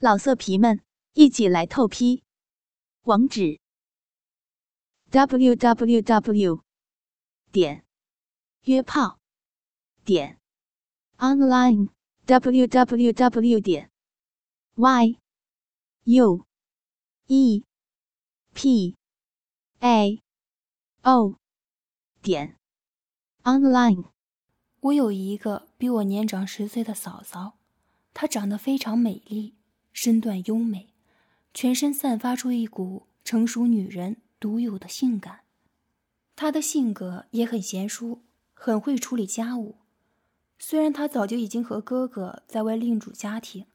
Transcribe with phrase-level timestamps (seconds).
[0.00, 0.80] 老色皮们，
[1.14, 2.22] 一起来透批！
[3.02, 3.58] 网址
[5.10, 6.62] ：w w w
[7.50, 7.84] 点
[8.62, 9.18] 约炮
[10.04, 10.38] 点
[11.16, 11.88] online
[12.26, 13.90] w w w 点
[14.76, 15.18] y
[16.04, 16.46] u
[17.26, 17.64] e
[18.54, 18.96] p
[19.80, 20.22] a
[21.02, 21.34] o
[22.22, 22.56] 点
[23.42, 24.12] online。
[24.78, 27.58] 我有一个比我年长十岁的嫂嫂，
[28.14, 29.57] 她长得非常美丽。
[30.00, 30.90] 身段优美，
[31.52, 35.40] 全身散发出一股成熟女人独有的性感。
[36.36, 38.22] 她的性格也很贤淑，
[38.54, 39.78] 很会处理家务。
[40.56, 43.66] 虽然她早就已经和哥哥在外另组家庭，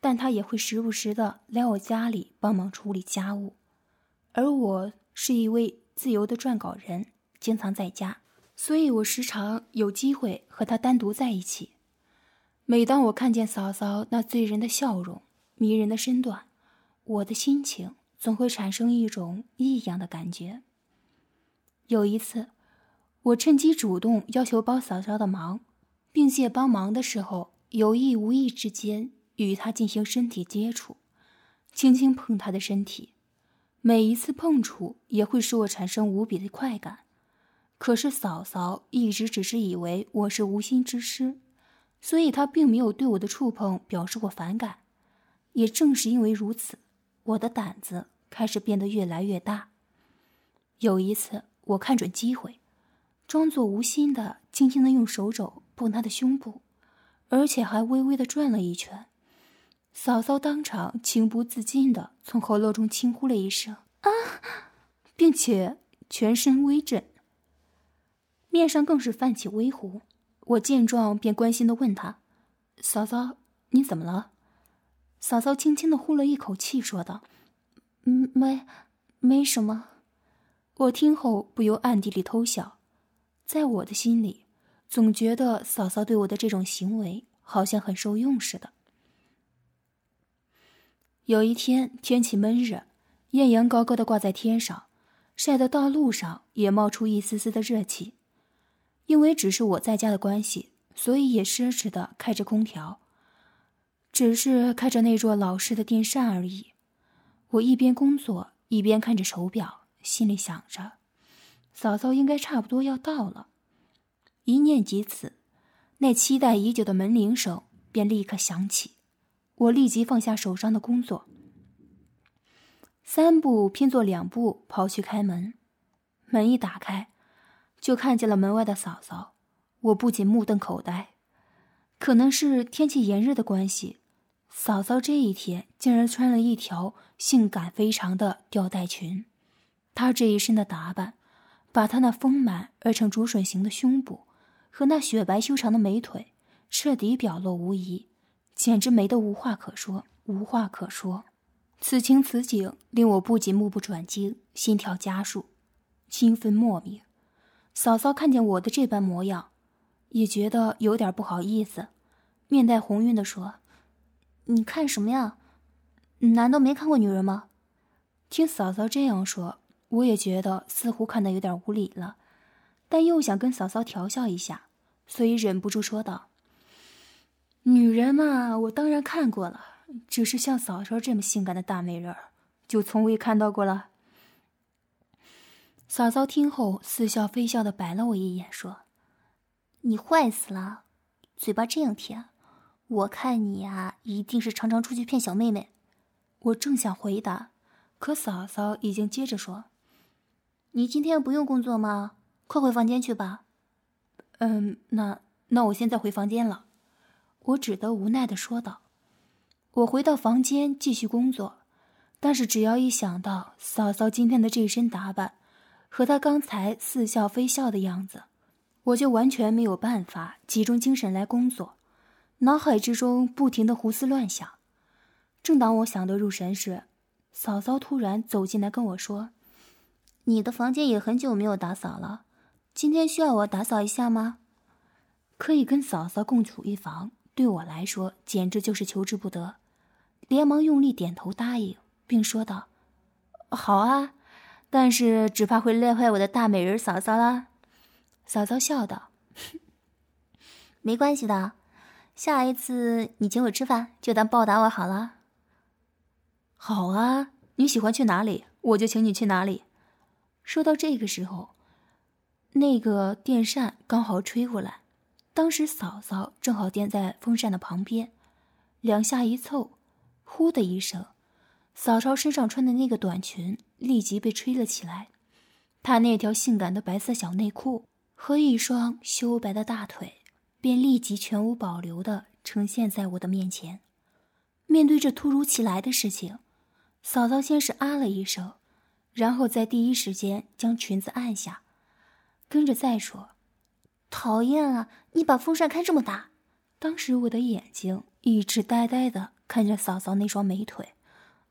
[0.00, 3.56] 但她也会时不时的来我家里帮忙处理家务。
[4.34, 7.06] 而我是一位自由的撰稿人，
[7.40, 8.18] 经常在家，
[8.54, 11.72] 所以我时常有机会和她单独在一起。
[12.66, 15.22] 每当我看见嫂嫂那醉人的笑容，
[15.56, 16.46] 迷人的身段，
[17.04, 20.62] 我的心情总会产生一种异样的感觉。
[21.86, 22.48] 有一次，
[23.22, 25.60] 我趁机主动要求帮嫂嫂的忙，
[26.12, 30.96] 并且帮忙的时候有意无意之间与她进行身体接触，
[31.72, 33.14] 轻轻碰她的身体。
[33.80, 37.00] 每一次碰触也会使我产生无比的快感。
[37.78, 41.38] 可是嫂嫂一直只是以为我是无心之失，
[42.00, 44.78] 所以她并没有对我的触碰表示过反感。
[45.56, 46.78] 也正是因为如此，
[47.22, 49.70] 我的胆子开始变得越来越大。
[50.80, 52.60] 有一次，我看准机会，
[53.26, 56.60] 装作无心的，轻轻的用手肘碰他的胸部，
[57.30, 59.06] 而且还微微的转了一圈。
[59.94, 64.10] 嫂嫂当场情不自禁的从喉咙中轻呼了一声“啊”，
[65.16, 65.78] 并且
[66.10, 67.02] 全身微震，
[68.50, 70.02] 面上更是泛起微红。
[70.40, 72.18] 我见状便关心的问他
[72.82, 73.38] ：“嫂嫂，
[73.70, 74.32] 你怎么了？”
[75.28, 77.20] 嫂嫂轻轻的呼了一口气，说道
[78.06, 78.64] ：“嗯，没，
[79.18, 79.88] 没什么。”
[80.78, 82.78] 我听后不由暗地里偷笑，
[83.44, 84.44] 在我的心里，
[84.88, 88.70] 总觉得嫂嫂对我的这种行为好像很受用似的。
[91.24, 92.84] 有一天天气闷热，
[93.32, 94.84] 艳阳高高的挂在天上，
[95.34, 98.14] 晒得道路上也冒出一丝丝的热气。
[99.06, 103.00] 因为只是我在家的关系，所以也奢侈的开着空调。
[104.16, 106.68] 只是开着那座老式的电扇而已。
[107.50, 110.92] 我一边工作一边看着手表，心里想着，
[111.74, 113.48] 嫂嫂应该差不多要到了。
[114.44, 115.34] 一念及此，
[115.98, 118.92] 那期待已久的门铃声便立刻响起。
[119.56, 121.26] 我立即放下手上的工作，
[123.04, 125.52] 三步拼作两步跑去开门。
[126.24, 127.08] 门一打开，
[127.78, 129.34] 就看见了门外的嫂嫂。
[129.82, 131.10] 我不仅目瞪口呆，
[131.98, 133.98] 可能是天气炎热的关系。
[134.58, 139.26] 嫂嫂这一天竟然穿了一条性感非常的吊带裙，
[139.94, 141.12] 她这一身的打扮，
[141.72, 144.22] 把她那丰满而成竹笋形的胸部
[144.70, 146.32] 和那雪白修长的美腿
[146.70, 148.06] 彻底表露无遗，
[148.54, 151.26] 简直美得无话可说，无话可说。
[151.78, 155.50] 此情此景令我不仅目不转睛，心跳加速，
[156.08, 157.02] 兴奋莫名。
[157.74, 159.50] 嫂嫂看见我的这般模样，
[160.08, 161.88] 也觉得有点不好意思，
[162.48, 163.56] 面带红晕的说。
[164.46, 165.36] 你看什么呀？
[166.18, 167.48] 难道没看过女人吗？
[168.30, 169.58] 听嫂嫂这样说，
[169.88, 172.16] 我也觉得似乎看得有点无理了，
[172.88, 174.68] 但又想跟嫂嫂调笑一下，
[175.06, 176.28] 所以忍不住说道
[177.64, 179.60] ：“女人嘛，我当然看过了，
[180.08, 182.14] 只是像嫂嫂这么性感的大美人，
[182.68, 183.88] 就从未看到过了。”
[185.88, 188.82] 嫂嫂听后似笑非笑的白了我一眼，说
[189.82, 190.84] ：“你坏死了，
[191.36, 192.26] 嘴巴这样甜。”
[192.88, 195.70] 我看你呀，一定是常常出去骗小妹妹。
[196.38, 197.50] 我正想回答，
[197.98, 199.64] 可嫂嫂已经接着说
[200.72, 202.12] ：“你今天不用工作吗？
[202.46, 203.42] 快回房间去吧。”
[204.38, 206.66] 嗯，那那我现在回房间了。
[207.40, 208.82] 我只得无奈的说道。
[209.72, 211.58] 我回到房间继续工作，
[212.20, 215.34] 但是只要一想到嫂嫂今天的这身打扮，
[215.88, 218.24] 和她刚才似笑非笑的样子，
[218.84, 221.74] 我就完全没有办法集中精神来工作。
[222.40, 224.46] 脑海之中不停的胡思乱想，
[225.42, 226.82] 正当我想得入神时，
[227.32, 229.30] 嫂嫂突然走进来跟我说
[230.24, 232.24] ：“你的房间也很久没有打扫了，
[232.74, 234.38] 今天需要我打扫一下吗？”
[235.38, 239.56] 可以跟嫂嫂共处一房，对我来说简直就是求之不得，
[240.28, 242.68] 连忙用力点头答应，并说道
[243.48, 244.12] ：“好啊，
[244.68, 247.46] 但是只怕会累坏我的大美人嫂嫂啦。”
[248.26, 249.08] 嫂嫂笑道：
[250.82, 251.52] “没关系的。”
[252.16, 255.16] 下一次你请我吃饭，就当报答我好了。
[256.56, 259.64] 好啊，你喜欢去哪里，我就请你去哪里。
[260.42, 261.50] 说到这个时候，
[262.54, 264.80] 那个电扇刚好吹过来，
[265.34, 268.12] 当时嫂嫂正好垫在风扇的旁边，
[268.80, 269.72] 两下一凑，
[270.24, 271.04] 呼的一声，
[271.74, 275.08] 嫂嫂身上穿的那个短裙立即被吹了起来，
[275.82, 277.84] 她那条性感的白色小内裤
[278.14, 280.22] 和一双修白的大腿，
[280.66, 283.78] 便立即全无保留的呈现在我的面前。
[284.66, 286.40] 面对这突如其来的事情，
[287.04, 288.54] 嫂嫂先是啊了一声，
[289.12, 291.62] 然后在第一时间将裙子按下，
[292.48, 293.28] 跟着再说
[294.10, 294.88] ：“讨厌啊！
[295.12, 296.30] 你把风扇开这么大。”
[296.80, 300.94] 当时我的眼睛一直呆呆的看着嫂嫂那双美腿。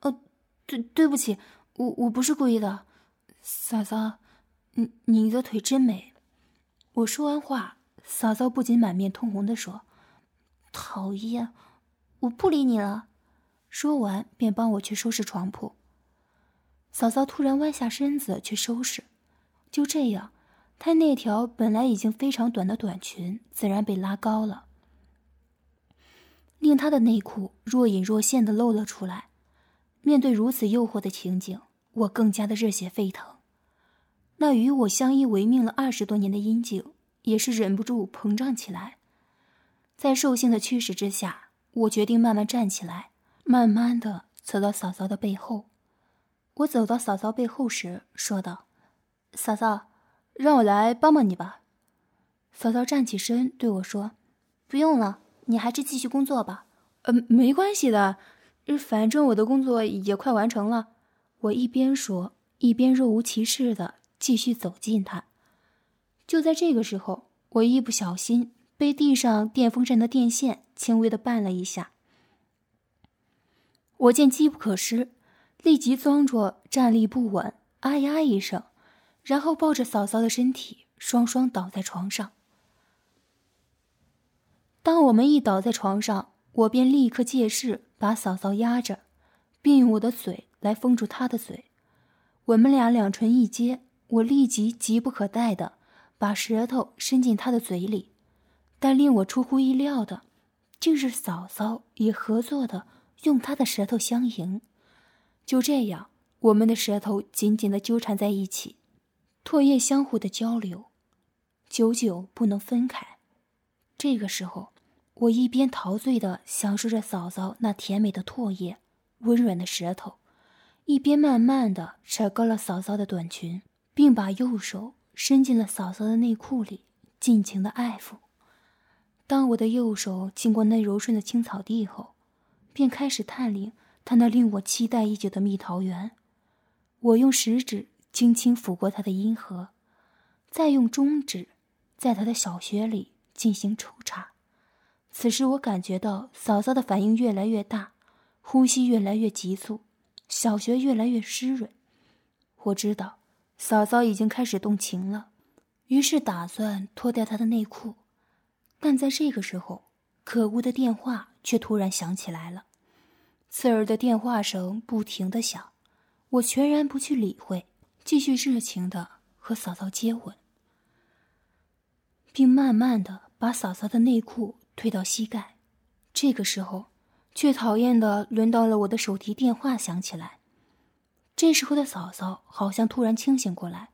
[0.01, 0.19] 哦，
[0.65, 1.37] 对，对不起，
[1.77, 2.85] 我我不是故意的，
[3.41, 4.17] 嫂嫂，
[4.71, 6.13] 你你的腿真美。
[6.91, 9.81] 我说完话，嫂嫂不仅满面通红的说
[10.71, 11.49] ：“讨厌。”
[12.21, 13.07] 我不理你了。
[13.69, 15.73] 说完，便帮我去收拾床铺。
[16.91, 19.03] 嫂嫂突然弯下身子去收拾，
[19.69, 20.31] 就这样，
[20.79, 24.65] 她那条本来已经非常短的短裙自然被拉高了，
[26.57, 29.25] 令她的内裤若隐若现的露了出来。
[30.01, 31.59] 面对如此诱惑的情景，
[31.91, 33.35] 我更加的热血沸腾。
[34.37, 36.83] 那与我相依为命了二十多年的阴茎
[37.25, 38.97] 也是忍不住膨胀起来，
[39.95, 41.49] 在兽性的驱使之下。
[41.75, 43.09] 我决定慢慢站起来，
[43.43, 45.65] 慢慢的走到嫂嫂的背后。
[46.53, 48.67] 我走到嫂嫂背后时，说道
[49.35, 49.89] ：“嫂嫂，
[50.33, 51.59] 让我来帮帮你吧。”
[52.55, 54.11] 嫂嫂站起身对我说
[54.69, 56.65] ：“不用了，你还是继续工作吧。
[57.03, 58.15] ”“呃，没关系的，
[58.79, 60.87] 反正我的工作也快完成了。”
[61.41, 65.25] 我一边说，一边若无其事的继续走近她。
[66.25, 68.51] 就在这个时候，我一不小心。
[68.77, 71.91] 被地上电风扇的电线轻微的绊了一下，
[73.95, 75.13] 我见机不可失，
[75.63, 78.63] 立即装作站立不稳，啊呀一声，
[79.23, 82.33] 然后抱着嫂嫂的身体，双双倒在床上。
[84.83, 89.03] 当我们一倒在床上，我便立刻借势把嫂嫂压着，
[89.61, 91.63] 并用我的嘴来封住她的嘴。
[92.43, 95.75] 我们俩两唇一接，我立即急不可待的
[96.17, 98.11] 把舌头伸进她的嘴里。
[98.79, 100.23] 但令我出乎意料的，
[100.79, 102.87] 竟是嫂嫂也合作的
[103.23, 104.61] 用她的舌头相迎。
[105.45, 106.09] 就这样，
[106.39, 108.75] 我们的舌头紧紧的纠缠在一起，
[109.43, 110.85] 唾液相互的交流，
[111.67, 113.17] 久久不能分开。
[113.97, 114.73] 这个时候，
[115.13, 118.77] 我一边陶醉的享受着嫂嫂那甜美的唾液、
[119.19, 120.15] 温软的舌头，
[120.85, 123.61] 一边慢慢的扯高了嫂嫂的短裙，
[123.93, 126.81] 并把右手伸进了嫂嫂的内裤里，
[127.19, 128.17] 尽情的爱抚。
[129.25, 132.13] 当我的右手经过那柔顺的青草地后，
[132.73, 133.71] 便开始探领
[134.03, 136.11] 他那令我期待已久的蜜桃园。
[136.99, 139.69] 我用食指轻轻抚过他的阴核，
[140.51, 141.47] 再用中指
[141.97, 144.31] 在他的小穴里进行抽插。
[145.11, 147.93] 此时我感觉到嫂嫂的反应越来越大，
[148.41, 149.79] 呼吸越来越急促，
[150.27, 151.71] 小穴越来越湿润。
[152.63, 153.19] 我知道
[153.57, 155.29] 嫂嫂已经开始动情了，
[155.87, 157.95] 于是打算脱掉她的内裤。
[158.79, 159.85] 但在这个时候，
[160.23, 162.65] 可恶的电话却突然响起来了，
[163.49, 165.71] 刺耳的电话声不停的响，
[166.29, 167.67] 我全然不去理会，
[168.03, 170.35] 继续热情的和嫂嫂接吻，
[172.31, 175.55] 并慢慢的把嫂嫂的内裤推到膝盖。
[176.13, 176.87] 这个时候，
[177.33, 180.39] 却讨厌的轮到了我的手提电话响起来。
[181.35, 183.89] 这时候的嫂嫂好像突然清醒过来，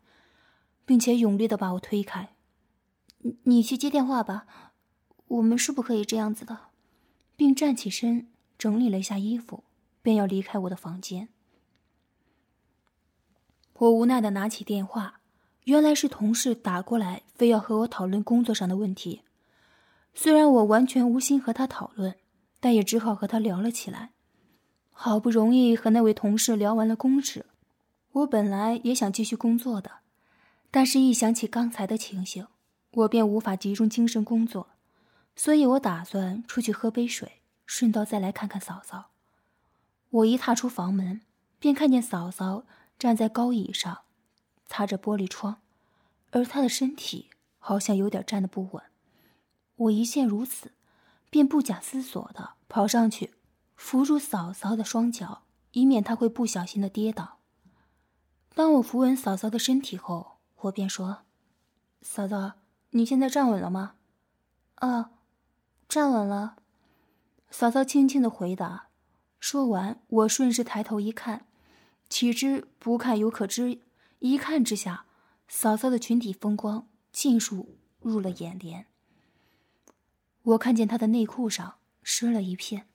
[0.85, 2.35] 并且勇烈的把我推开
[3.19, 4.45] ：“你你去接电话吧。”
[5.27, 6.57] 我们是不可以这样子的，
[7.37, 9.63] 并站起身整理了一下衣服，
[10.01, 11.29] 便要离开我的房间。
[13.75, 15.21] 我无奈的拿起电话，
[15.63, 19.21] 原来是同事打过来，非要和我讨论工作上的问题。
[20.13, 22.17] 虽然我完全无心和他讨论，
[22.59, 24.10] 但也只好和他聊了起来。
[25.03, 27.47] 好不容易和那位同事聊完了公事，
[28.11, 29.93] 我本来也想继续工作的，
[30.69, 32.45] 但是一想起刚才的情形，
[32.91, 34.67] 我便无法集中精神工作。
[35.35, 39.09] 所以我打算出去喝杯水，顺道再来看看嫂嫂。
[40.11, 41.21] 我一踏出房门，
[41.57, 42.65] 便看见嫂嫂
[42.99, 44.01] 站在高椅上，
[44.67, 45.61] 擦着玻璃窗，
[46.29, 48.83] 而她的身体好像有点站得不稳。
[49.77, 50.73] 我一见如此，
[51.31, 53.31] 便不假思索的跑上去，
[53.83, 57.39] 扶住嫂嫂的双脚，以免她会不小心的跌倒。
[58.53, 61.23] 当我扶稳嫂嫂的身体后，我便说
[62.03, 62.53] ：“嫂嫂，
[62.91, 63.95] 你现在站稳了吗
[64.75, 65.11] ？”“啊。”
[65.89, 66.57] 站稳了，
[67.49, 68.89] 嫂嫂轻轻的回答，
[69.39, 71.47] 说完，我顺势抬头一看，
[72.07, 73.81] 岂知不看犹可知，
[74.19, 75.05] 一看之下，
[75.49, 78.85] 嫂嫂的裙底风光尽数入了眼帘。
[80.43, 82.87] 我看见她的内裤上湿了一片，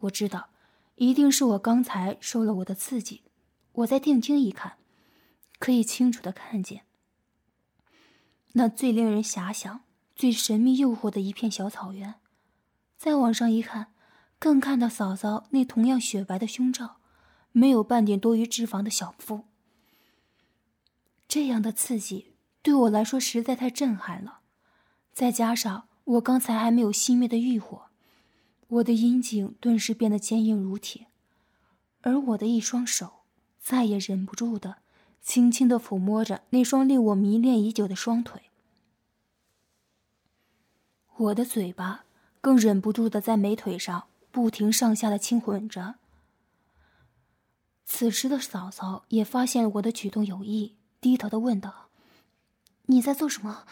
[0.00, 0.50] 我知道，
[0.96, 3.22] 一定是我刚才受了我的刺激。
[3.72, 4.78] 我再定睛一看，
[5.58, 6.82] 可以清楚的看见
[8.52, 9.82] 那最令人遐想、
[10.16, 12.14] 最神秘诱惑的一片小草原。
[12.96, 13.92] 再往上一看，
[14.38, 16.96] 更看到嫂嫂那同样雪白的胸罩，
[17.52, 19.44] 没有半点多余脂肪的小腹。
[21.28, 24.40] 这样的刺激对我来说实在太震撼了，
[25.12, 27.87] 再加上我刚才还没有熄灭的欲火，
[28.68, 31.06] 我的阴茎顿时变得坚硬如铁，
[32.02, 33.20] 而我的一双手
[33.60, 34.78] 再也忍不住的
[35.20, 38.42] 轻轻的抚摸着那双令我迷恋已久的双腿，
[41.16, 42.04] 我的嘴巴。
[42.40, 45.96] 更忍不住的在美腿上不停上下的轻吻着。
[47.84, 51.88] 此时的嫂嫂也发现我的举动有异，低头的问道
[52.86, 53.66] ：“你在做什么？”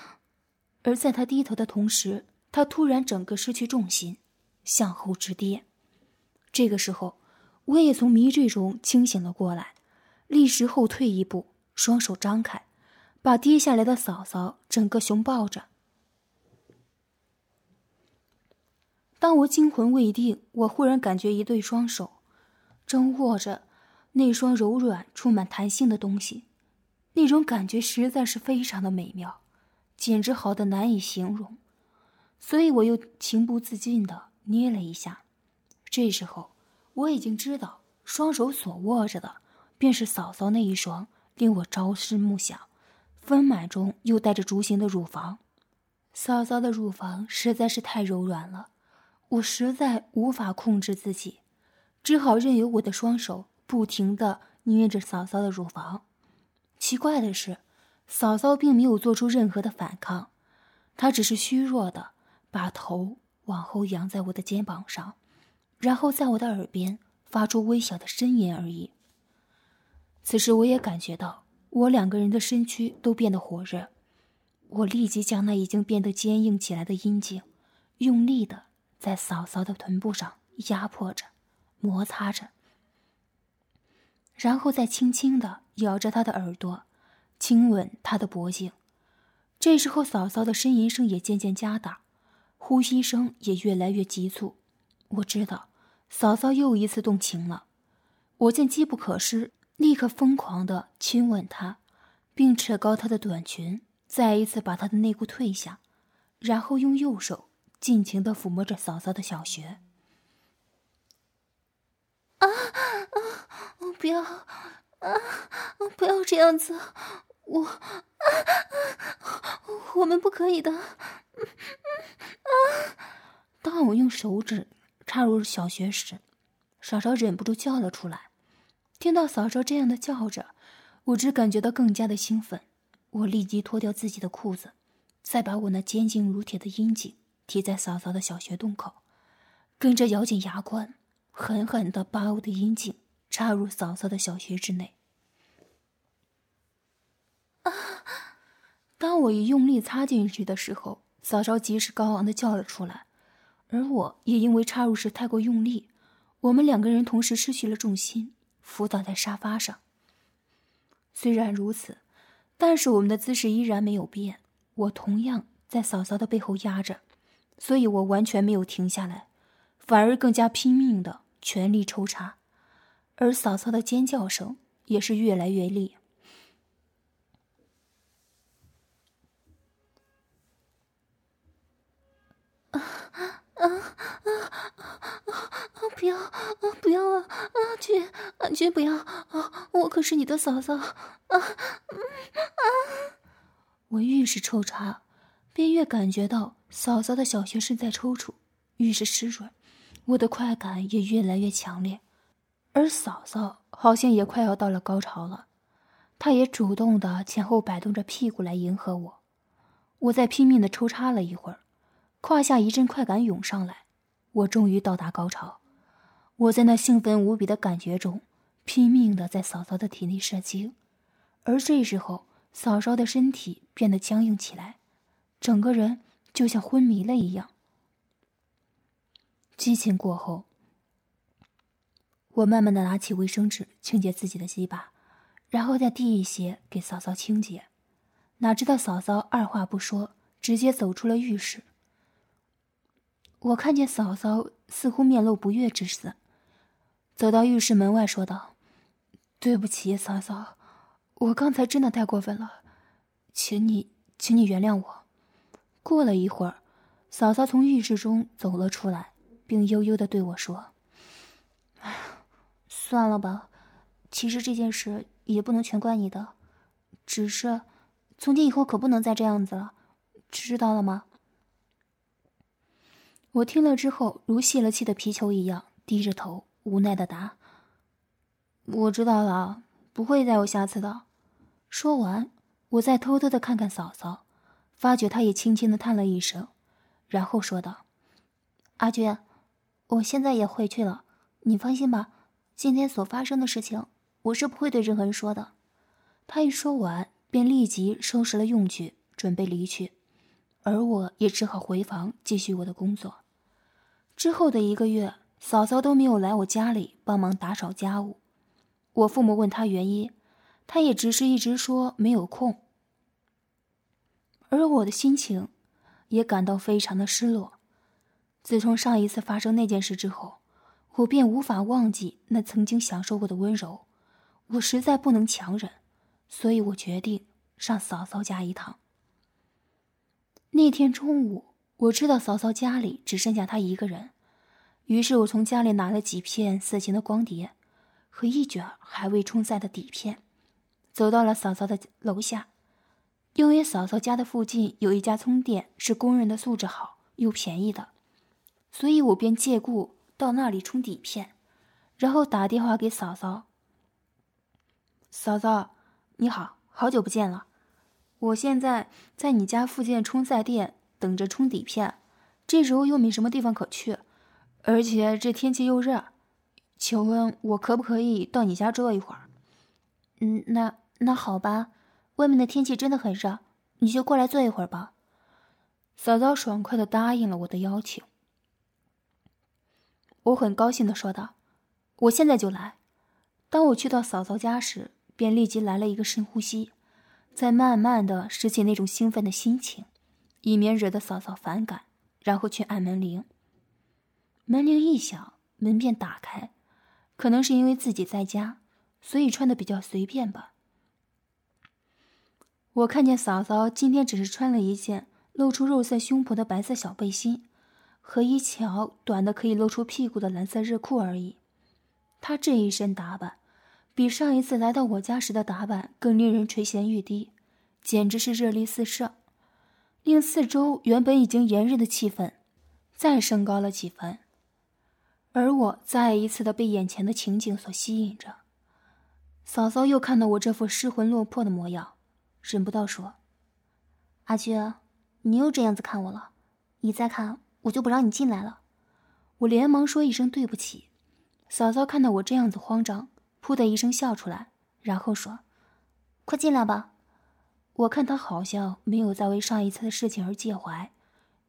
[0.83, 4.17] 而在她低头的同时，她突然整个失去重心，
[4.67, 5.65] 向后直跌。
[6.53, 7.17] 这个时候，
[7.65, 9.73] 我也从迷醉中清醒了过来，
[10.27, 12.67] 立时后退一步，双手张开，
[13.23, 15.65] 把跌下来的嫂嫂整个熊抱着。
[19.19, 22.19] 当我惊魂未定，我忽然感觉一对双手
[22.87, 23.63] 正握着
[24.13, 26.45] 那双柔软、充满弹性的东西，
[27.15, 29.41] 那种感觉实在是非常的美妙，
[29.97, 31.57] 简直好的难以形容。
[32.39, 35.23] 所以我又情不自禁的捏了一下。
[35.89, 36.51] 这时候
[36.95, 39.37] 我已经知道，双手所握着的
[39.79, 42.59] 便是嫂嫂那一双令我朝思暮想、
[43.21, 45.39] 丰满中又带着竹形的乳房。
[46.13, 48.69] 嫂嫂的乳房实在是太柔软了。
[49.29, 51.41] 我实在无法控制自己，
[52.03, 56.03] 只好任由我的双手不停的捏着嫂嫂的乳房。
[56.79, 57.59] 奇怪的是，
[58.07, 60.31] 嫂嫂并没有做出任何的反抗，
[60.97, 62.11] 她只是虚弱的
[62.51, 65.15] 把头往后仰在我的肩膀上，
[65.79, 68.91] 然后在我的耳边发出微小的呻吟而已。
[70.23, 73.89] 此时，我也感觉到我两个人的身躯都变得火热，
[74.69, 77.43] 我立即将那已经变得坚硬起来的阴茎
[77.99, 78.65] 用力的。
[78.99, 80.35] 在嫂嫂的臀部上
[80.69, 81.27] 压迫着，
[81.81, 82.49] 摩擦着，
[84.35, 86.85] 然后再轻轻的咬着她的耳朵，
[87.39, 88.73] 亲吻她的脖颈。
[89.61, 92.01] 这时候，嫂嫂的呻吟声也渐渐加大，
[92.57, 94.57] 呼吸声也越来越急促。
[95.09, 95.69] 我知道，
[96.11, 97.65] 嫂嫂又一次动情了。
[98.39, 101.79] 我见机不可失，立刻疯狂的亲吻她，
[102.35, 105.81] 并扯高她的短裙，再一次把她的内裤褪下，
[106.39, 107.49] 然后用右手。
[107.79, 109.81] 尽情的抚摸着嫂嫂的小穴。
[112.39, 113.77] 啊啊！
[113.79, 115.15] 我不要啊！
[115.97, 116.81] 不要这样子，
[117.47, 117.81] 我啊
[118.19, 119.63] 啊！
[119.97, 120.73] 我们不可以的。
[120.73, 120.83] 啊！
[123.63, 124.69] 当我用手指
[125.07, 126.19] 插入小穴时，
[126.81, 128.31] 嫂嫂忍不住叫了出来。
[128.99, 130.55] 听到嫂嫂这样的叫着，
[131.05, 132.61] 我只感觉到更加的兴奋。
[133.11, 134.73] 我立即脱掉自己的裤子，
[135.23, 137.17] 再把我那坚硬如铁的阴茎。
[137.47, 138.95] 贴在嫂嫂的小穴洞口，
[139.79, 140.95] 跟着咬紧牙关，
[141.31, 142.99] 狠狠的把我的阴茎
[143.31, 144.95] 插入嫂嫂的小穴之内。
[147.63, 147.73] 啊！
[148.99, 153.07] 当我一用力插进去的时候，嫂嫂即时高昂的叫了出来，
[153.69, 155.89] 而我也因为插入时太过用力，
[156.41, 159.79] 我们两个人同时失去了重心，伏倒在沙发上。
[161.13, 161.99] 虽然如此，
[162.57, 164.41] 但是我们的姿势依然没有变，
[164.75, 167.01] 我同样在嫂嫂的背后压着。
[167.59, 169.29] 所以我完全没有停下来，
[169.79, 172.37] 反而更加拼命的全力抽插，
[173.17, 175.97] 而嫂嫂的尖叫声也是越来越厉。
[182.73, 183.97] 啊啊啊啊！
[186.07, 186.33] 不要啊！
[186.81, 187.27] 不要啊！
[187.29, 188.01] 啊，绝
[188.39, 189.69] 啊绝不要啊！
[189.73, 190.97] 我可是你的嫂嫂啊！
[191.27, 192.65] 啊啊！
[193.89, 195.03] 我越是抽插，
[195.53, 196.57] 便越感觉到。
[196.71, 198.35] 嫂嫂的小穴是在抽搐，
[198.77, 199.51] 愈是湿润，
[200.05, 202.01] 我的快感也越来越强烈，
[202.73, 205.47] 而嫂嫂好像也快要到了高潮了，
[206.19, 209.21] 她也主动的前后摆动着屁股来迎合我。
[209.99, 211.61] 我在拼命的抽插了一会儿，
[212.21, 213.87] 胯下一阵快感涌上来，
[214.33, 215.61] 我终于到达高潮。
[216.37, 218.21] 我在那兴奋无比的感觉中，
[218.65, 220.75] 拼命的在嫂嫂的体内射精，
[221.45, 224.77] 而这时候嫂嫂的身体变得僵硬起来，
[225.41, 226.01] 整个人。
[226.37, 227.49] 就像昏迷了一样。
[229.57, 230.45] 激情过后，
[232.29, 234.93] 我慢慢的拿起卫生纸清洁自己的鸡巴，
[235.49, 237.69] 然后再递一些给嫂嫂清洁。
[238.41, 240.11] 哪知道嫂嫂二话不说，
[240.43, 241.63] 直接走出了浴室。
[243.39, 246.17] 我看见嫂嫂似乎面露不悦之色，
[247.17, 248.55] 走到浴室门外说道
[249.41, 250.59] ：“对不起，嫂嫂，
[251.15, 252.61] 我刚才真的太过分了，
[253.33, 255.05] 请你，请你原谅我。”
[255.83, 256.59] 过了一会儿，
[257.09, 259.13] 嫂嫂从浴室中走了出来，
[259.47, 260.73] 并悠悠的对我说
[261.81, 261.95] ：“哎，
[262.69, 263.49] 算了吧，
[264.11, 266.35] 其实这件事也不能全怪你的，
[267.07, 267.63] 只是……”
[268.19, 269.73] 从今以后可不能再这样子了，
[270.31, 271.05] 知道了吗？
[273.33, 277.37] 我听了之后，如泄了气的皮球一样，低着头，无奈的答
[278.67, 281.03] ：“我知道了，不会再有下次的。”
[281.71, 282.31] 说完，
[282.69, 284.25] 我再偷偷的看看嫂嫂，
[284.75, 286.49] 发觉她也轻轻的叹了一声，
[287.09, 287.87] 然后说道
[288.79, 289.19] ：“阿娟，
[289.87, 291.05] 我现在也回去了，
[291.41, 292.11] 你放心吧，
[292.55, 293.87] 今天所发生的事情，
[294.23, 295.53] 我是不会对任何人说的。”
[296.29, 297.09] 他一说完。
[297.29, 299.93] 便立即收拾了用具，准备离去，
[300.63, 303.17] 而我也只好回房继续我的工作。
[304.17, 305.13] 之后的一个月，
[305.49, 308.19] 嫂嫂都没有来我家里帮忙打扫家务。
[308.93, 310.11] 我父母问他原因，
[310.67, 312.63] 他也只是一直说没有空。
[314.49, 315.47] 而我的心情
[316.09, 317.61] 也感到非常的失落。
[318.43, 320.39] 自从上一次发生那件事之后，
[320.97, 323.83] 我便无法忘记那曾经享受过的温柔，
[324.49, 325.71] 我实在不能强忍。
[326.29, 327.25] 所以我决定
[327.57, 328.81] 上嫂嫂家一趟。
[330.51, 331.45] 那天中午，
[331.77, 334.11] 我知道嫂嫂家里只剩下她一个人，
[334.87, 337.53] 于是我从家里拿了几片色情的光碟
[338.11, 340.23] 和一卷还未冲塞的底片，
[340.93, 342.49] 走到了嫂嫂的楼下。
[343.35, 347.89] 因为嫂嫂家的附近有一家充店是公认的素质好又便宜的，
[348.73, 351.35] 所以我便借故到那里充底片，
[351.97, 353.45] 然后打电话给嫂嫂。
[355.11, 355.75] 嫂嫂。
[356.19, 357.45] 你好，好久不见了。
[358.19, 361.99] 我现在在你家附近充赛店等着充底片，
[362.47, 363.99] 这时候又没什么地方可去，
[364.67, 366.07] 而且这天气又热，
[366.77, 369.31] 请问我可不可以到你家坐一会儿？
[370.21, 371.69] 嗯，那那好吧。
[372.17, 373.39] 外面的天气真的很热，
[373.79, 374.93] 你就过来坐一会儿吧。
[375.97, 378.05] 嫂嫂爽快的答应了我的邀请。
[380.25, 381.37] 我很高兴的说道
[382.01, 382.75] ：“我现在就来。”
[383.49, 384.91] 当我去到嫂嫂家时。
[385.19, 386.73] 便立即来了一个深呼吸，
[387.33, 389.87] 再慢慢的拾起那种兴奋的心情，
[390.43, 391.85] 以免惹得嫂嫂反感，
[392.21, 393.25] 然后去按门铃。
[394.47, 396.51] 门铃一响，门便打开，
[397.17, 398.59] 可能是因为自己在家，
[399.03, 400.55] 所以穿的比较随便吧。
[402.73, 407.47] 我看见嫂嫂今天只是穿了一件露出肉色胸脯的白色小背心，
[408.01, 411.37] 和一条短的可以露出屁股的蓝色热裤而已。
[412.21, 413.39] 她这一身打扮。
[413.95, 417.31] 比上一次来到我家时的打扮更令人垂涎欲滴，
[417.81, 419.15] 简直是热力四射，
[420.03, 422.33] 令四周原本已经炎热的气氛
[422.95, 424.19] 再升高了几分。
[425.37, 428.37] 而我再一次的被眼前的情景所吸引着。
[429.45, 431.93] 嫂嫂又看到我这副失魂落魄的模样，
[432.41, 433.17] 忍不到说
[434.25, 434.73] ：“阿军，
[435.21, 436.31] 你又这样子看我了，
[436.81, 438.61] 你再看我就不让你进来了。”
[439.41, 440.87] 我连忙说一声对不起。
[441.51, 443.09] 嫂嫂看到我这样子慌张。
[443.43, 445.41] 噗的一声笑出来，然后说
[446.25, 446.95] ：“快进来吧。”
[447.85, 450.91] 我看他好像没有再为上一次的事情而介怀，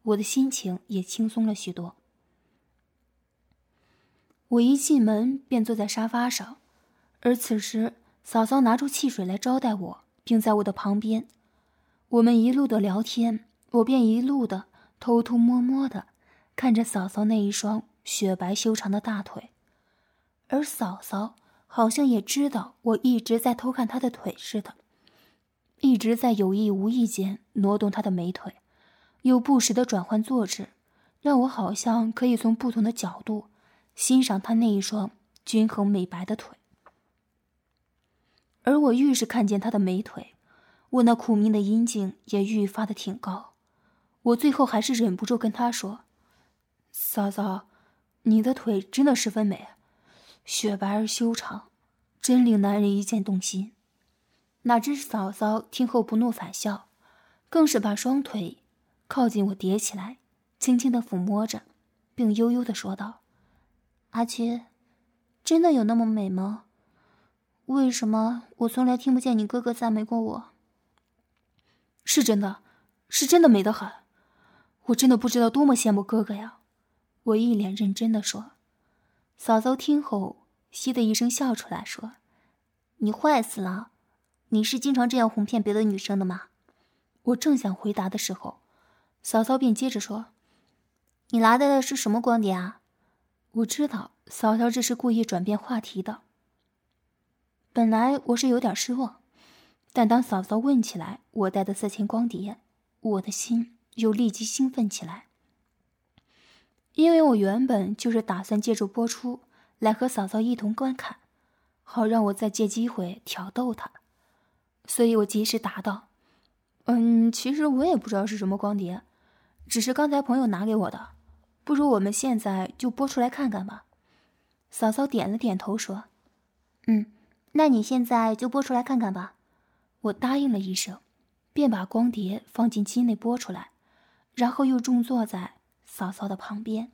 [0.04, 1.95] 我的心情也轻松了许多。
[4.49, 6.57] 我一进门便坐在沙发上，
[7.21, 11.27] 而此时嫂嫂拿出汽水来招待我，并在我的旁边。
[12.10, 14.65] 我们一路的聊天，我便一路的
[14.99, 16.07] 偷偷摸摸的
[16.55, 19.49] 看着嫂嫂那一双雪白修长的大腿，
[20.47, 21.36] 而嫂嫂。
[21.69, 24.75] 好像也知道我一直在偷看她的腿似的，
[25.81, 28.55] 一直在有意无意间挪动她的美腿，
[29.23, 30.69] 又不时的转换坐姿，
[31.21, 33.47] 让我好像可以从不同的角度
[33.97, 35.10] 欣赏他那一双
[35.43, 36.55] 均衡美白的腿。
[38.62, 40.36] 而我愈是看见他的美腿，
[40.91, 43.55] 我那苦命的阴茎也愈发的挺高。
[44.21, 46.01] 我最后还是忍不住跟他说
[46.91, 47.67] ：“嫂嫂，
[48.23, 49.69] 你的腿真的十分美。”
[50.45, 51.69] 雪白而修长，
[52.21, 53.73] 真令男人一见动心。
[54.63, 56.89] 哪知嫂嫂听后不怒反笑，
[57.49, 58.60] 更是把双腿
[59.07, 60.17] 靠近我叠起来，
[60.60, 61.63] 轻轻的抚摸着，
[62.13, 63.21] 并悠悠的说道
[64.17, 64.62] ：“阿七，
[65.43, 66.63] 真的有那么美吗？
[67.67, 70.49] 为什么我从来听不见你哥哥赞美过我？
[72.03, 72.63] 是真的，
[73.10, 73.88] 是真的美得很。
[74.86, 76.58] 我真的不知道多么羡慕哥哥呀！”
[77.25, 78.53] 我一脸认真的说。
[79.38, 82.13] 嫂嫂听后，嘻的一声笑出来，说
[82.97, 83.91] ：“你坏死了！
[84.49, 86.45] 你是经常这样哄骗别的女生的吗？”
[87.21, 88.62] 我正想回答的时候，
[89.21, 90.30] 嫂嫂便接着说
[91.30, 92.82] ：“你拿的是什么光碟啊？”
[93.57, 96.21] 我知道嫂嫂这是故意转变话题的。
[97.73, 99.21] 本来我是有点失望，
[99.93, 102.57] 但当嫂嫂问起来我带的色情光碟，
[102.99, 105.25] 我的心又立即兴奋起来。
[106.93, 109.39] 因为我原本就是打算借助播出
[109.79, 111.17] 来和嫂嫂一同观看，
[111.83, 113.89] 好让我再借机会挑逗她，
[114.85, 116.09] 所以我及时答道
[116.85, 119.01] ：“嗯，其实我也不知道是什么光碟，
[119.67, 121.16] 只是刚才朋友拿给我的。
[121.67, 123.84] 不如我们现在就播出来看看吧。”
[124.71, 126.06] 嫂嫂点了点头说
[126.88, 127.08] ：“嗯，
[127.51, 129.34] 那你现在就播出来看看吧。”
[129.99, 130.99] 我答应了一声，
[131.51, 133.71] 便把光碟放进机内播出来，
[134.34, 135.56] 然后又重坐在。
[135.86, 136.91] 嫂嫂的旁边，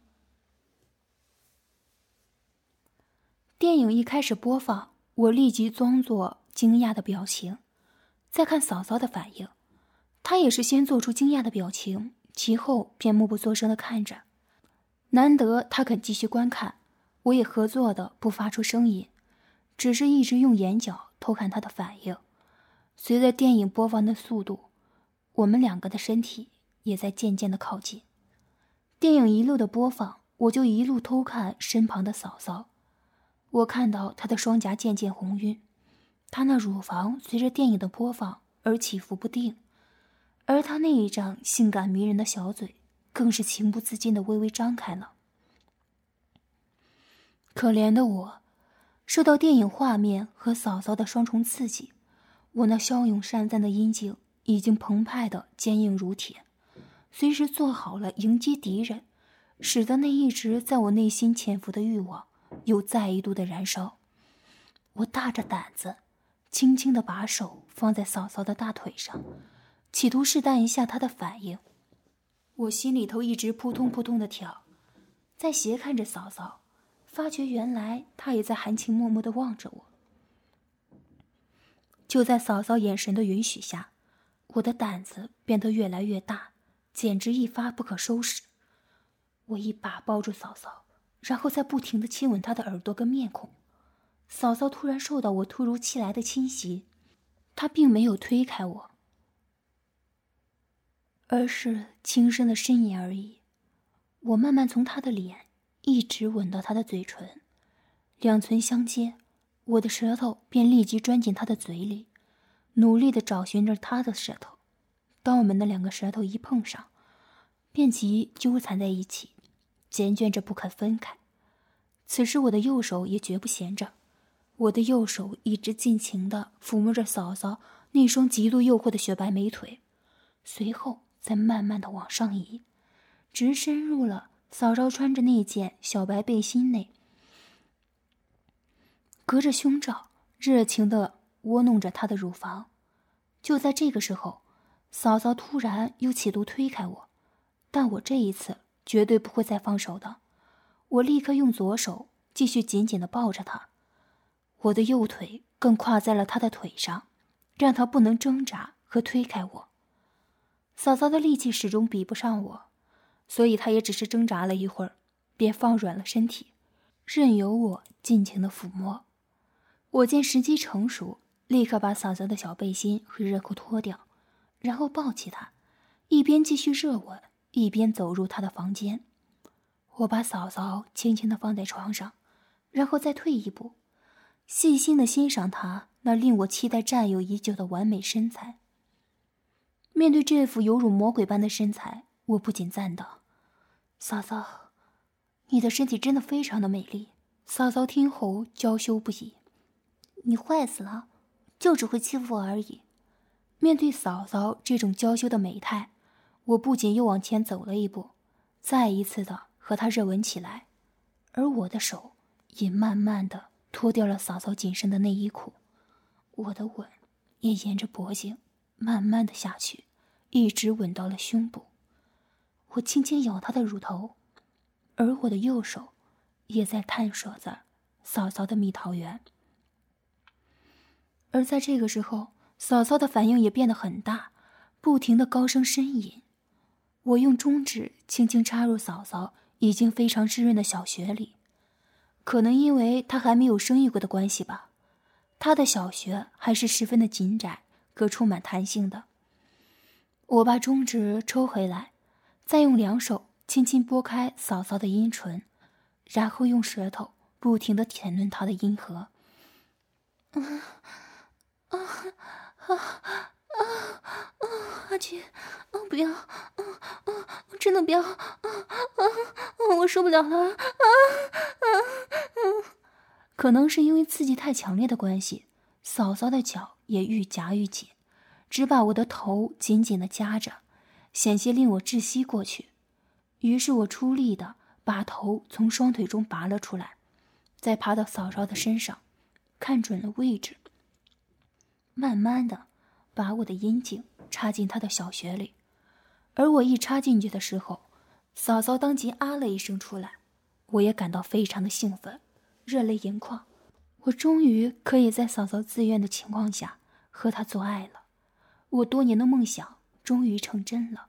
[3.58, 7.58] 电影一开始播放，我立即装作惊讶的表情，
[8.30, 9.50] 再看嫂嫂的反应，
[10.22, 14.22] 她也是先做出惊讶的表情，其后便默不作声的看着。
[15.15, 16.73] 难得他肯继续观看，
[17.21, 19.08] 我也合作的不发出声音，
[19.78, 22.17] 只是一直用眼角偷看他的反应。
[22.95, 24.62] 随着电影播放的速度，
[25.34, 26.49] 我们两个的身体
[26.82, 28.02] 也在渐渐的靠近。
[28.99, 32.69] 电影一路的播放，我就一路偷看身旁的嫂嫂。
[33.52, 35.62] 我看到她的双颊渐渐红晕，
[36.32, 39.58] 她那乳房随着电影的播放而起伏不定，
[40.45, 42.78] 而她那一张性感迷人的小嘴，
[43.13, 45.12] 更是情不自禁的微微张开了。
[47.54, 48.41] 可怜的我，
[49.06, 51.93] 受到电影画面和嫂嫂的双重刺激，
[52.52, 56.43] 我那骁勇善战的阴茎已经澎湃的坚硬如铁。
[57.12, 59.06] 随时做好了迎接敌人，
[59.62, 62.26] 使得那一直在我内心潜伏的欲望
[62.65, 63.97] 又再一度的燃烧。
[64.93, 65.97] 我大着胆子，
[66.49, 69.23] 轻轻的把手放在嫂嫂的大腿上，
[69.91, 71.60] 企图试探一下她的反应。
[72.56, 74.63] 我心里头一直扑通扑通的跳，
[75.38, 76.62] 在斜看着嫂嫂，
[77.06, 79.86] 发觉原来她也在含情脉脉的望着我。
[82.08, 83.89] 就在嫂嫂眼神的允许下，
[84.48, 86.52] 我的胆子变得越来越大。
[86.94, 88.44] 简直一发不可收拾！
[89.46, 90.84] 我一把抱住嫂嫂，
[91.22, 93.50] 然后再不停的亲吻她的耳朵跟面孔。
[94.30, 96.86] 嫂嫂突然受到我突如其来的侵袭，
[97.56, 98.92] 她并没有推开我，
[101.36, 103.39] 而是轻声的呻吟而已。
[104.19, 105.48] 我慢慢从她的脸
[105.82, 107.41] 一直吻到她的嘴唇，
[108.19, 109.15] 两唇相接，
[109.65, 112.06] 我的舌头便立即钻进她的嘴里，
[112.74, 114.60] 努力的找寻着她的舌头。
[115.24, 116.89] 当我们的两个舌头一碰上，
[117.72, 119.32] 便即纠缠在一起，
[119.91, 121.17] 缱绻着不肯分开。
[122.06, 123.93] 此时我的右手也绝不闲着，
[124.58, 127.60] 我的右手一直尽情的抚摸着嫂嫂
[127.93, 129.80] 那双极度诱惑的雪白美腿，
[130.46, 132.62] 随后在慢慢的往上移，
[133.32, 136.92] 直深入了嫂嫂穿着那件小白背心内，
[139.26, 142.66] 隔着胸罩热情的窝弄着她的乳房。
[143.42, 144.42] 就在这个时候。
[144.96, 147.08] 嫂嫂突然又企图推开我，
[147.72, 150.18] 但我这一次绝对不会再放手的。
[150.88, 153.70] 我立刻用左手继续紧紧的抱着她，
[154.60, 157.08] 我的右腿更跨在了她的腿上，
[157.56, 159.70] 让她不能挣扎和推开我。
[160.76, 162.62] 嫂嫂的力气始终比不上我，
[163.28, 164.96] 所以她也只是挣扎了一会儿，
[165.38, 166.54] 便放软了身体，
[167.06, 169.06] 任由我尽情的抚摸。
[169.92, 174.02] 我见时机成熟，立刻把嫂嫂的小背心和热裤脱掉。
[174.60, 175.52] 然后抱起她，
[176.08, 179.04] 一边继续热吻，一边走入她的房间。
[179.98, 182.14] 我把嫂嫂轻轻的放在床上，
[182.72, 183.74] 然后再退一步，
[184.48, 188.58] 细心的欣赏她那令我期待占有已久的完美身材。
[189.94, 193.20] 面对这副犹如魔鬼般的身材，我不仅赞道
[194.00, 194.72] ：“嫂嫂，
[195.50, 197.10] 你的身体真的非常的美丽。”
[197.46, 199.36] 嫂嫂听后娇羞不已
[200.26, 201.08] ：“你坏死了，
[201.60, 202.82] 就只会欺负我而已。”
[203.60, 205.92] 面对嫂嫂这种娇羞的美态，
[206.46, 208.10] 我不仅又往前走了一步，
[208.62, 210.68] 再一次的和她热吻起来，
[211.34, 212.14] 而我的手
[212.58, 215.54] 也慢慢的脱掉了嫂嫂紧身的内衣裤，
[216.32, 216.88] 我的吻
[217.42, 218.38] 也沿着脖颈
[218.84, 219.86] 慢慢的下去，
[220.32, 221.67] 一直吻到了胸部。
[222.74, 224.15] 我轻轻咬她的乳头，
[224.96, 225.93] 而我的右手
[226.48, 227.62] 也在探索着
[228.04, 229.22] 嫂嫂的蜜桃园。
[231.32, 232.34] 而在这个时候。
[232.60, 234.32] 嫂嫂的反应也变得很大，
[234.80, 236.22] 不停的高声呻吟。
[237.02, 241.34] 我用中指轻轻插入嫂嫂已经非常湿润的小穴里，
[242.24, 244.69] 可能因为她还没有生育过的关系吧，
[245.39, 247.62] 她的小穴还是十分的紧窄，
[247.94, 249.04] 可充满弹性的。
[250.28, 251.92] 我把中指抽回来，
[252.46, 255.44] 再用两手轻轻拨开嫂嫂的阴唇，
[256.06, 259.10] 然后用舌头不停的舔润她的阴核。
[260.32, 260.42] 啊
[261.70, 261.80] 啊
[262.58, 262.76] 啊啊
[263.54, 264.46] 啊！
[264.90, 266.26] 阿俊，啊不要，啊
[266.56, 267.12] 啊！
[267.60, 269.04] 真的不要，啊啊！
[269.80, 271.66] 我受不了了，啊啊
[272.40, 272.46] 啊！
[273.36, 275.46] 可能是因为刺激太强烈的关系，
[275.84, 277.90] 嫂嫂的脚也愈夹愈紧。
[278.50, 280.60] 只把我的头紧紧的夹着，
[281.12, 282.70] 险些令我窒息过去。
[283.40, 286.98] 于是我出力的把头从双腿中拔了出来，
[287.60, 289.00] 再爬到嫂嫂的身上，
[289.60, 290.58] 看准了位置，
[291.96, 292.68] 慢慢的
[293.16, 295.56] 把我的阴茎插进她的小穴里。
[296.36, 297.82] 而我一插进去的时候，
[298.36, 300.14] 嫂嫂当即啊了一声出来，
[300.68, 302.20] 我也感到非常的兴奋，
[302.66, 303.46] 热泪盈眶。
[304.02, 306.78] 我终于可以在嫂嫂自愿的情况下
[307.13, 308.02] 和他做爱了。
[308.69, 311.08] 我多年的梦想终于成真了。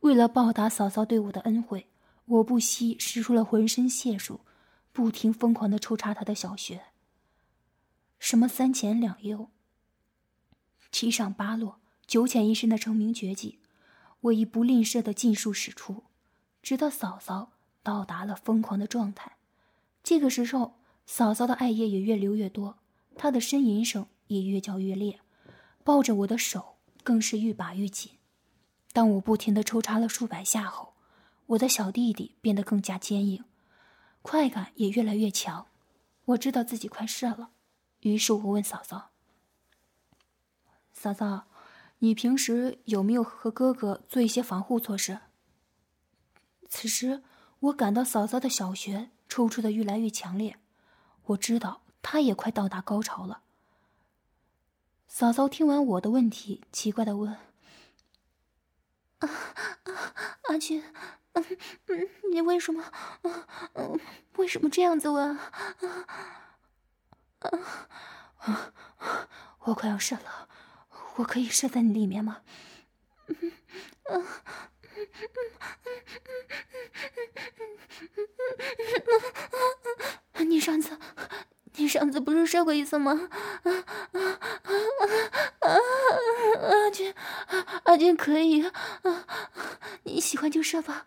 [0.00, 1.86] 为了报答嫂嫂对我的恩惠，
[2.24, 4.40] 我不惜使出了浑身解数，
[4.92, 6.86] 不停疯狂的抽插他的小穴。
[8.18, 9.50] 什么三前两右、
[10.90, 13.58] 七上八落、九浅一深的成名绝技，
[14.22, 16.04] 我已不吝啬的尽数使出，
[16.62, 19.36] 直到嫂嫂到达了疯狂的状态。
[20.02, 22.78] 这个时候，嫂嫂的艾叶也越流越多，
[23.14, 25.20] 她的呻吟声也越叫越烈，
[25.84, 26.76] 抱着我的手。
[27.04, 28.18] 更是愈拔愈紧。
[28.92, 30.92] 当我不停的抽插了数百下后，
[31.46, 33.44] 我的小弟弟变得更加坚硬，
[34.20, 35.68] 快感也越来越强。
[36.26, 37.52] 我知道自己快射了，
[38.00, 39.08] 于是我问嫂嫂
[40.92, 41.46] ：“嫂嫂，
[42.00, 45.20] 你平时有没有和哥哥做一些防护措施？”
[46.68, 47.22] 此时，
[47.60, 50.58] 我感到嫂嫂的小穴抽出的越来越强烈，
[51.24, 53.44] 我知道她也快到达高潮了。
[55.08, 57.32] 嫂嫂听完我的问题，奇怪的问
[59.18, 59.28] ：“啊
[59.82, 60.84] 啊，阿俊，
[61.32, 61.44] 嗯
[61.86, 62.84] 嗯，你为什么，
[63.72, 63.98] 嗯
[64.36, 65.36] 为什么这样子问？
[65.36, 65.50] 啊
[68.36, 69.28] 啊啊！
[69.60, 70.48] 我快要射了，
[71.16, 72.42] 我可以射在你里面吗？
[73.26, 73.36] 嗯
[74.04, 74.24] 嗯嗯
[80.34, 80.96] 嗯你上次。”
[81.80, 83.12] 你上次不是射过一次吗？
[83.62, 84.18] 啊啊啊
[85.60, 85.78] 啊！
[86.60, 87.14] 阿俊，
[87.88, 88.72] 阿俊可以啊，
[90.04, 91.06] 你喜欢就射吧。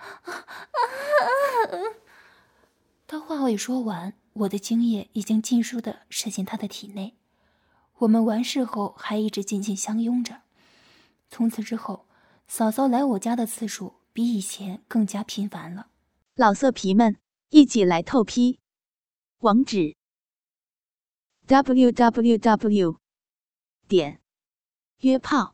[3.05, 7.15] 他话未说完，我的精液已经尽数的射进他的体内。
[7.99, 10.41] 我们完事后还一直紧紧相拥着。
[11.29, 12.07] 从此之后，
[12.47, 15.89] 嫂嫂来我家的次数比以前更加频繁了。
[16.33, 17.15] 老色皮们，
[17.49, 18.59] 一起来透批，
[19.41, 19.95] 网址。
[21.45, 22.97] www.
[23.87, 24.19] 点
[25.01, 25.53] 约炮